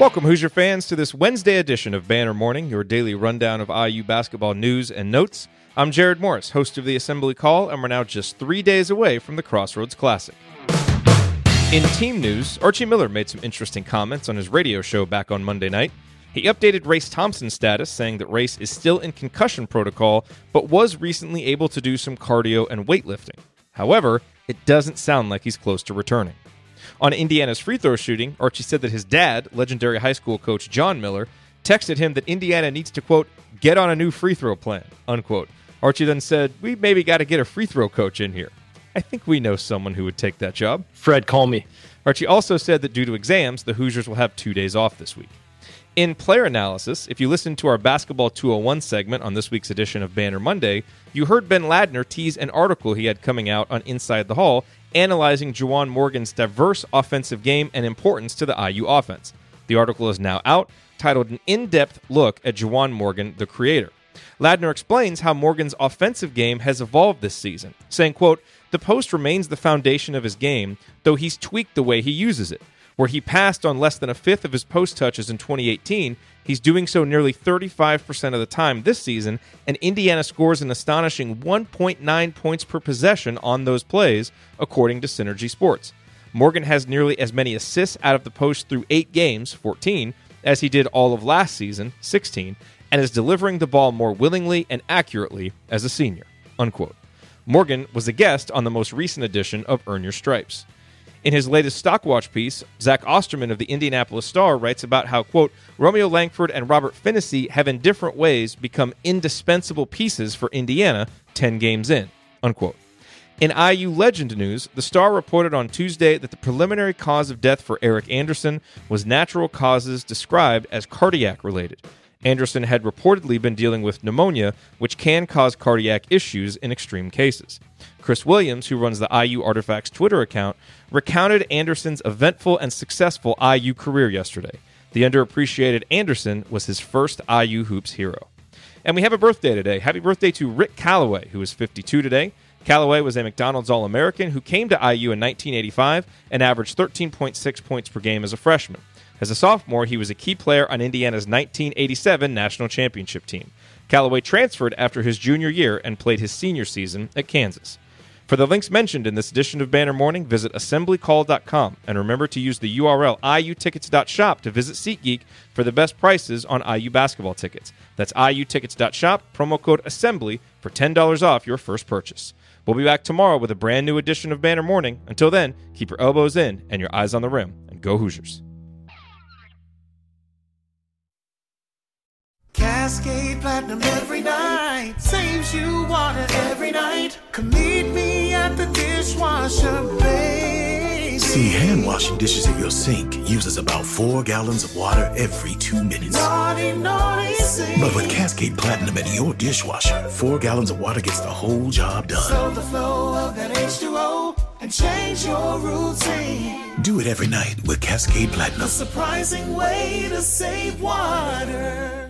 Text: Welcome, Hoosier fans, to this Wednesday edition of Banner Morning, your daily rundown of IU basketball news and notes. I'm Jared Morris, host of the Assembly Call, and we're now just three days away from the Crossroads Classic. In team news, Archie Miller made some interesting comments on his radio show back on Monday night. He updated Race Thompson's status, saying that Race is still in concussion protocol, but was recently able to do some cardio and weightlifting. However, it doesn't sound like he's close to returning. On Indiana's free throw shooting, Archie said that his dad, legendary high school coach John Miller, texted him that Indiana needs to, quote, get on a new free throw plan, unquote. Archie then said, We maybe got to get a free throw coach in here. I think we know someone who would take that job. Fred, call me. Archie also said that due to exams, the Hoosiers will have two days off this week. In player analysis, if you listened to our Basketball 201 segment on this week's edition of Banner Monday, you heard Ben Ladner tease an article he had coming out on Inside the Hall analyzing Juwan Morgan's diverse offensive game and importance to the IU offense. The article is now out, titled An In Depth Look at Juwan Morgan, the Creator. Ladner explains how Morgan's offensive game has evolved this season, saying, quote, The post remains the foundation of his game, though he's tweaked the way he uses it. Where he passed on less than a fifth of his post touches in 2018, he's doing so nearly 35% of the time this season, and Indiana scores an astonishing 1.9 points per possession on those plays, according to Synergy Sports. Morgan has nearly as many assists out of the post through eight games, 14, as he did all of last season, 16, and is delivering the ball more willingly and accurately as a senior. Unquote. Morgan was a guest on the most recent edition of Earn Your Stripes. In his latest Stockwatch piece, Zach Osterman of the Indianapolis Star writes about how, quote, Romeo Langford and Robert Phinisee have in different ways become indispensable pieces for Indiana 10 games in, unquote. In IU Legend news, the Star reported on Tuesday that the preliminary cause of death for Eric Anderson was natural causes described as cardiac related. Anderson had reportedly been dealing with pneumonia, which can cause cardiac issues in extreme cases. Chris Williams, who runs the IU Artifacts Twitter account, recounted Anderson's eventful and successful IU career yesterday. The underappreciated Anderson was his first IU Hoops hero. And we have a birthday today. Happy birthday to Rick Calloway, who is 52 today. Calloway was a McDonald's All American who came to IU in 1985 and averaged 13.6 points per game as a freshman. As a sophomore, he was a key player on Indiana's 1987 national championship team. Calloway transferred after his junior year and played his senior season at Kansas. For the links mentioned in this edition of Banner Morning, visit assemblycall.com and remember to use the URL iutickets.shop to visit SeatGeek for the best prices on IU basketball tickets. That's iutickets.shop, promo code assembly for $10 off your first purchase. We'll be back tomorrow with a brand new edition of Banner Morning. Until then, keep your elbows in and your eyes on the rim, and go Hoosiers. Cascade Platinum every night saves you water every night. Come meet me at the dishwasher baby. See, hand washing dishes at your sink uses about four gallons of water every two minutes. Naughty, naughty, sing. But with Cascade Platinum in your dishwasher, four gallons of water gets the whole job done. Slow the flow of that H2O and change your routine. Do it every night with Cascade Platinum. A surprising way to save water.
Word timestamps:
Welcome, 0.00 0.24
Hoosier 0.24 0.48
fans, 0.48 0.86
to 0.86 0.96
this 0.96 1.12
Wednesday 1.12 1.58
edition 1.58 1.92
of 1.92 2.08
Banner 2.08 2.32
Morning, 2.32 2.68
your 2.68 2.82
daily 2.82 3.14
rundown 3.14 3.60
of 3.60 3.68
IU 3.68 4.02
basketball 4.02 4.54
news 4.54 4.90
and 4.90 5.12
notes. 5.12 5.46
I'm 5.76 5.90
Jared 5.90 6.22
Morris, 6.22 6.52
host 6.52 6.78
of 6.78 6.86
the 6.86 6.96
Assembly 6.96 7.34
Call, 7.34 7.68
and 7.68 7.82
we're 7.82 7.88
now 7.88 8.04
just 8.04 8.38
three 8.38 8.62
days 8.62 8.88
away 8.88 9.18
from 9.18 9.36
the 9.36 9.42
Crossroads 9.42 9.94
Classic. 9.94 10.34
In 11.70 11.82
team 11.98 12.18
news, 12.18 12.56
Archie 12.62 12.86
Miller 12.86 13.10
made 13.10 13.28
some 13.28 13.44
interesting 13.44 13.84
comments 13.84 14.30
on 14.30 14.36
his 14.36 14.48
radio 14.48 14.80
show 14.80 15.04
back 15.04 15.30
on 15.30 15.44
Monday 15.44 15.68
night. 15.68 15.92
He 16.32 16.44
updated 16.44 16.86
Race 16.86 17.10
Thompson's 17.10 17.52
status, 17.52 17.90
saying 17.90 18.16
that 18.18 18.30
Race 18.30 18.56
is 18.56 18.70
still 18.70 19.00
in 19.00 19.12
concussion 19.12 19.66
protocol, 19.66 20.24
but 20.54 20.70
was 20.70 20.96
recently 20.96 21.44
able 21.44 21.68
to 21.68 21.80
do 21.82 21.98
some 21.98 22.16
cardio 22.16 22.66
and 22.70 22.86
weightlifting. 22.86 23.38
However, 23.72 24.22
it 24.48 24.64
doesn't 24.64 24.96
sound 24.96 25.28
like 25.28 25.44
he's 25.44 25.58
close 25.58 25.82
to 25.82 25.92
returning. 25.92 26.36
On 27.00 27.12
Indiana's 27.12 27.58
free 27.58 27.76
throw 27.76 27.96
shooting, 27.96 28.36
Archie 28.40 28.62
said 28.62 28.80
that 28.80 28.90
his 28.90 29.04
dad, 29.04 29.48
legendary 29.52 29.98
high 29.98 30.12
school 30.12 30.38
coach 30.38 30.70
John 30.70 31.00
Miller, 31.00 31.28
texted 31.64 31.98
him 31.98 32.14
that 32.14 32.26
Indiana 32.26 32.70
needs 32.70 32.90
to, 32.92 33.00
quote, 33.00 33.28
get 33.60 33.76
on 33.76 33.90
a 33.90 33.96
new 33.96 34.10
free 34.10 34.34
throw 34.34 34.56
plan, 34.56 34.84
unquote. 35.06 35.48
Archie 35.82 36.04
then 36.04 36.20
said, 36.20 36.52
We 36.60 36.76
maybe 36.76 37.02
got 37.02 37.18
to 37.18 37.24
get 37.24 37.40
a 37.40 37.44
free 37.44 37.66
throw 37.66 37.88
coach 37.88 38.20
in 38.20 38.32
here. 38.32 38.50
I 38.94 39.00
think 39.00 39.26
we 39.26 39.40
know 39.40 39.56
someone 39.56 39.94
who 39.94 40.04
would 40.04 40.16
take 40.16 40.38
that 40.38 40.54
job. 40.54 40.84
Fred, 40.92 41.26
call 41.26 41.46
me. 41.46 41.66
Archie 42.04 42.26
also 42.26 42.56
said 42.56 42.82
that 42.82 42.92
due 42.92 43.04
to 43.04 43.14
exams, 43.14 43.62
the 43.62 43.74
Hoosiers 43.74 44.08
will 44.08 44.16
have 44.16 44.34
two 44.36 44.54
days 44.54 44.74
off 44.74 44.98
this 44.98 45.16
week. 45.16 45.28
In 45.96 46.14
player 46.14 46.44
analysis, 46.44 47.08
if 47.08 47.20
you 47.20 47.28
listened 47.28 47.58
to 47.58 47.66
our 47.66 47.76
Basketball 47.76 48.30
201 48.30 48.80
segment 48.80 49.24
on 49.24 49.34
this 49.34 49.50
week's 49.50 49.72
edition 49.72 50.04
of 50.04 50.14
Banner 50.14 50.38
Monday, 50.38 50.84
you 51.12 51.26
heard 51.26 51.48
Ben 51.48 51.64
Ladner 51.64 52.08
tease 52.08 52.36
an 52.36 52.48
article 52.50 52.94
he 52.94 53.06
had 53.06 53.22
coming 53.22 53.48
out 53.48 53.68
on 53.72 53.82
Inside 53.82 54.28
the 54.28 54.36
Hall 54.36 54.64
analyzing 54.94 55.52
Juwan 55.52 55.88
Morgan's 55.88 56.32
diverse 56.32 56.84
offensive 56.92 57.42
game 57.42 57.72
and 57.74 57.84
importance 57.84 58.36
to 58.36 58.46
the 58.46 58.54
IU 58.70 58.86
offense. 58.86 59.32
The 59.66 59.74
article 59.74 60.08
is 60.08 60.20
now 60.20 60.40
out, 60.44 60.70
titled 60.96 61.28
An 61.28 61.40
In 61.48 61.66
Depth 61.66 61.98
Look 62.08 62.40
at 62.44 62.54
Juwan 62.54 62.92
Morgan, 62.92 63.34
the 63.36 63.46
Creator. 63.46 63.90
Ladner 64.38 64.70
explains 64.70 65.20
how 65.20 65.34
Morgan's 65.34 65.74
offensive 65.80 66.34
game 66.34 66.60
has 66.60 66.80
evolved 66.80 67.20
this 67.20 67.34
season, 67.34 67.74
saying, 67.88 68.12
quote, 68.12 68.40
The 68.70 68.78
post 68.78 69.12
remains 69.12 69.48
the 69.48 69.56
foundation 69.56 70.14
of 70.14 70.22
his 70.22 70.36
game, 70.36 70.78
though 71.02 71.16
he's 71.16 71.36
tweaked 71.36 71.74
the 71.74 71.82
way 71.82 72.00
he 72.00 72.12
uses 72.12 72.52
it. 72.52 72.62
Where 73.00 73.08
he 73.08 73.22
passed 73.22 73.64
on 73.64 73.78
less 73.78 73.96
than 73.96 74.10
a 74.10 74.14
fifth 74.14 74.44
of 74.44 74.52
his 74.52 74.62
post 74.62 74.98
touches 74.98 75.30
in 75.30 75.38
2018, 75.38 76.18
he's 76.44 76.60
doing 76.60 76.86
so 76.86 77.02
nearly 77.02 77.32
35% 77.32 78.34
of 78.34 78.40
the 78.40 78.44
time 78.44 78.82
this 78.82 78.98
season, 78.98 79.40
and 79.66 79.78
Indiana 79.78 80.22
scores 80.22 80.60
an 80.60 80.70
astonishing 80.70 81.36
1.9 81.36 82.34
points 82.34 82.64
per 82.64 82.78
possession 82.78 83.38
on 83.38 83.64
those 83.64 83.82
plays, 83.82 84.32
according 84.58 85.00
to 85.00 85.06
Synergy 85.06 85.48
Sports. 85.48 85.94
Morgan 86.34 86.64
has 86.64 86.86
nearly 86.86 87.18
as 87.18 87.32
many 87.32 87.54
assists 87.54 87.96
out 88.02 88.16
of 88.16 88.24
the 88.24 88.30
post 88.30 88.68
through 88.68 88.84
eight 88.90 89.12
games, 89.12 89.54
14, 89.54 90.12
as 90.44 90.60
he 90.60 90.68
did 90.68 90.86
all 90.88 91.14
of 91.14 91.24
last 91.24 91.56
season, 91.56 91.94
16, 92.02 92.54
and 92.92 93.00
is 93.00 93.10
delivering 93.10 93.60
the 93.60 93.66
ball 93.66 93.92
more 93.92 94.12
willingly 94.12 94.66
and 94.68 94.82
accurately 94.90 95.54
as 95.70 95.84
a 95.84 95.88
senior. 95.88 96.26
Unquote. 96.58 96.96
Morgan 97.46 97.86
was 97.94 98.08
a 98.08 98.12
guest 98.12 98.50
on 98.50 98.64
the 98.64 98.70
most 98.70 98.92
recent 98.92 99.24
edition 99.24 99.64
of 99.64 99.80
Earn 99.86 100.02
Your 100.02 100.12
Stripes. 100.12 100.66
In 101.22 101.34
his 101.34 101.48
latest 101.48 101.84
Stockwatch 101.84 102.32
piece, 102.32 102.64
Zach 102.80 103.02
Osterman 103.06 103.50
of 103.50 103.58
the 103.58 103.66
Indianapolis 103.66 104.24
Star 104.24 104.56
writes 104.56 104.82
about 104.82 105.08
how, 105.08 105.22
quote, 105.22 105.52
Romeo 105.76 106.08
Langford 106.08 106.50
and 106.50 106.68
Robert 106.68 106.94
Phinisee 106.94 107.50
have 107.50 107.68
in 107.68 107.78
different 107.78 108.16
ways 108.16 108.54
become 108.54 108.94
indispensable 109.04 109.84
pieces 109.84 110.34
for 110.34 110.48
Indiana 110.50 111.06
10 111.34 111.58
games 111.58 111.90
in, 111.90 112.10
unquote. 112.42 112.76
In 113.38 113.50
IU 113.50 113.90
Legend 113.90 114.34
news, 114.36 114.70
the 114.74 114.80
Star 114.80 115.12
reported 115.12 115.52
on 115.52 115.68
Tuesday 115.68 116.16
that 116.16 116.30
the 116.30 116.36
preliminary 116.38 116.94
cause 116.94 117.30
of 117.30 117.40
death 117.40 117.60
for 117.60 117.78
Eric 117.82 118.10
Anderson 118.10 118.62
was 118.88 119.04
natural 119.04 119.48
causes 119.48 120.04
described 120.04 120.66
as 120.70 120.86
cardiac 120.86 121.44
related. 121.44 121.82
Anderson 122.22 122.64
had 122.64 122.82
reportedly 122.82 123.40
been 123.40 123.54
dealing 123.54 123.80
with 123.80 124.04
pneumonia, 124.04 124.52
which 124.78 124.98
can 124.98 125.26
cause 125.26 125.56
cardiac 125.56 126.04
issues 126.10 126.56
in 126.56 126.70
extreme 126.70 127.10
cases. 127.10 127.60
Chris 128.02 128.26
Williams, 128.26 128.66
who 128.66 128.76
runs 128.76 128.98
the 128.98 129.08
IU 129.10 129.42
Artifacts 129.42 129.88
Twitter 129.88 130.20
account, 130.20 130.56
recounted 130.90 131.46
Anderson's 131.50 132.02
eventful 132.04 132.58
and 132.58 132.72
successful 132.72 133.38
IU 133.40 133.72
career 133.72 134.10
yesterday. 134.10 134.58
The 134.92 135.02
underappreciated 135.02 135.84
Anderson 135.90 136.44
was 136.50 136.66
his 136.66 136.78
first 136.80 137.22
IU 137.30 137.64
Hoops 137.64 137.92
hero. 137.92 138.28
And 138.84 138.96
we 138.96 139.02
have 139.02 139.12
a 139.12 139.18
birthday 139.18 139.54
today. 139.54 139.78
Happy 139.78 140.00
birthday 140.00 140.30
to 140.32 140.50
Rick 140.50 140.76
Calloway, 140.76 141.28
who 141.28 141.40
is 141.40 141.52
52 141.52 142.02
today. 142.02 142.32
Calloway 142.64 143.00
was 143.00 143.16
a 143.16 143.22
McDonald's 143.22 143.70
All 143.70 143.86
American 143.86 144.32
who 144.32 144.40
came 144.42 144.68
to 144.68 144.74
IU 144.74 145.12
in 145.12 145.20
1985 145.20 146.06
and 146.30 146.42
averaged 146.42 146.76
13.6 146.76 147.64
points 147.64 147.88
per 147.88 148.00
game 148.00 148.24
as 148.24 148.34
a 148.34 148.36
freshman. 148.36 148.80
As 149.20 149.30
a 149.30 149.34
sophomore, 149.34 149.84
he 149.84 149.96
was 149.96 150.08
a 150.08 150.14
key 150.14 150.34
player 150.34 150.70
on 150.70 150.80
Indiana's 150.80 151.26
1987 151.26 152.32
national 152.32 152.68
championship 152.68 153.26
team. 153.26 153.50
Calloway 153.88 154.20
transferred 154.20 154.74
after 154.78 155.02
his 155.02 155.18
junior 155.18 155.48
year 155.48 155.80
and 155.84 155.98
played 155.98 156.20
his 156.20 156.32
senior 156.32 156.64
season 156.64 157.10
at 157.14 157.28
Kansas. 157.28 157.78
For 158.30 158.36
the 158.36 158.46
links 158.46 158.70
mentioned 158.70 159.08
in 159.08 159.16
this 159.16 159.32
edition 159.32 159.60
of 159.60 159.72
Banner 159.72 159.92
Morning, 159.92 160.24
visit 160.24 160.52
assemblycall.com 160.52 161.76
and 161.84 161.98
remember 161.98 162.28
to 162.28 162.38
use 162.38 162.60
the 162.60 162.78
URL 162.78 163.18
iutickets.shop 163.20 164.40
to 164.42 164.52
visit 164.52 164.76
SeatGeek 164.76 165.22
for 165.52 165.64
the 165.64 165.72
best 165.72 165.98
prices 165.98 166.44
on 166.44 166.62
IU 166.64 166.90
basketball 166.90 167.34
tickets. 167.34 167.72
That's 167.96 168.12
iutickets.shop, 168.12 169.22
promo 169.34 169.60
code 169.60 169.80
assembly 169.84 170.40
for 170.60 170.70
$10 170.70 171.22
off 171.24 171.46
your 171.46 171.58
first 171.58 171.88
purchase. 171.88 172.32
We'll 172.64 172.76
be 172.76 172.84
back 172.84 173.02
tomorrow 173.02 173.36
with 173.36 173.50
a 173.50 173.56
brand 173.56 173.84
new 173.84 173.98
edition 173.98 174.30
of 174.30 174.40
Banner 174.40 174.62
Morning. 174.62 175.00
Until 175.08 175.32
then, 175.32 175.56
keep 175.74 175.90
your 175.90 176.00
elbows 176.00 176.36
in 176.36 176.62
and 176.70 176.80
your 176.80 176.94
eyes 176.94 177.14
on 177.14 177.22
the 177.22 177.28
rim, 177.28 177.52
and 177.68 177.80
go 177.80 177.98
Hoosiers. 177.98 178.42
Cascade 182.90 183.40
Platinum 183.40 183.80
every 183.84 184.20
night 184.20 184.94
saves 184.98 185.54
you 185.54 185.84
water 185.84 186.26
every 186.50 186.72
night. 186.72 187.20
Come 187.30 187.50
meet 187.50 187.84
me 187.84 188.34
at 188.34 188.56
the 188.56 188.66
dishwasher 188.66 189.84
baby. 190.00 191.16
See, 191.20 191.50
hand 191.50 191.86
washing 191.86 192.18
dishes 192.18 192.48
at 192.48 192.58
your 192.58 192.72
sink 192.72 193.14
uses 193.30 193.58
about 193.58 193.86
four 193.86 194.24
gallons 194.24 194.64
of 194.64 194.74
water 194.74 195.08
every 195.16 195.54
two 195.54 195.84
minutes. 195.84 196.16
Naughty, 196.16 196.72
naughty, 196.72 197.34
sing. 197.34 197.80
But 197.80 197.94
with 197.94 198.10
Cascade 198.10 198.58
Platinum 198.58 198.98
in 198.98 199.06
your 199.14 199.34
dishwasher, 199.34 200.08
four 200.08 200.40
gallons 200.40 200.72
of 200.72 200.80
water 200.80 201.00
gets 201.00 201.20
the 201.20 201.28
whole 201.28 201.70
job 201.70 202.08
done. 202.08 202.20
Slow 202.24 202.50
the 202.50 202.62
flow 202.62 203.14
of 203.14 203.36
that 203.36 203.54
H2O 203.54 204.36
and 204.62 204.72
change 204.72 205.24
your 205.24 205.60
routine. 205.60 206.82
Do 206.82 206.98
it 206.98 207.06
every 207.06 207.28
night 207.28 207.54
with 207.68 207.80
Cascade 207.80 208.32
Platinum. 208.32 208.62
A 208.62 208.66
surprising 208.66 209.54
way 209.54 210.08
to 210.08 210.20
save 210.20 210.80
water. 210.80 212.09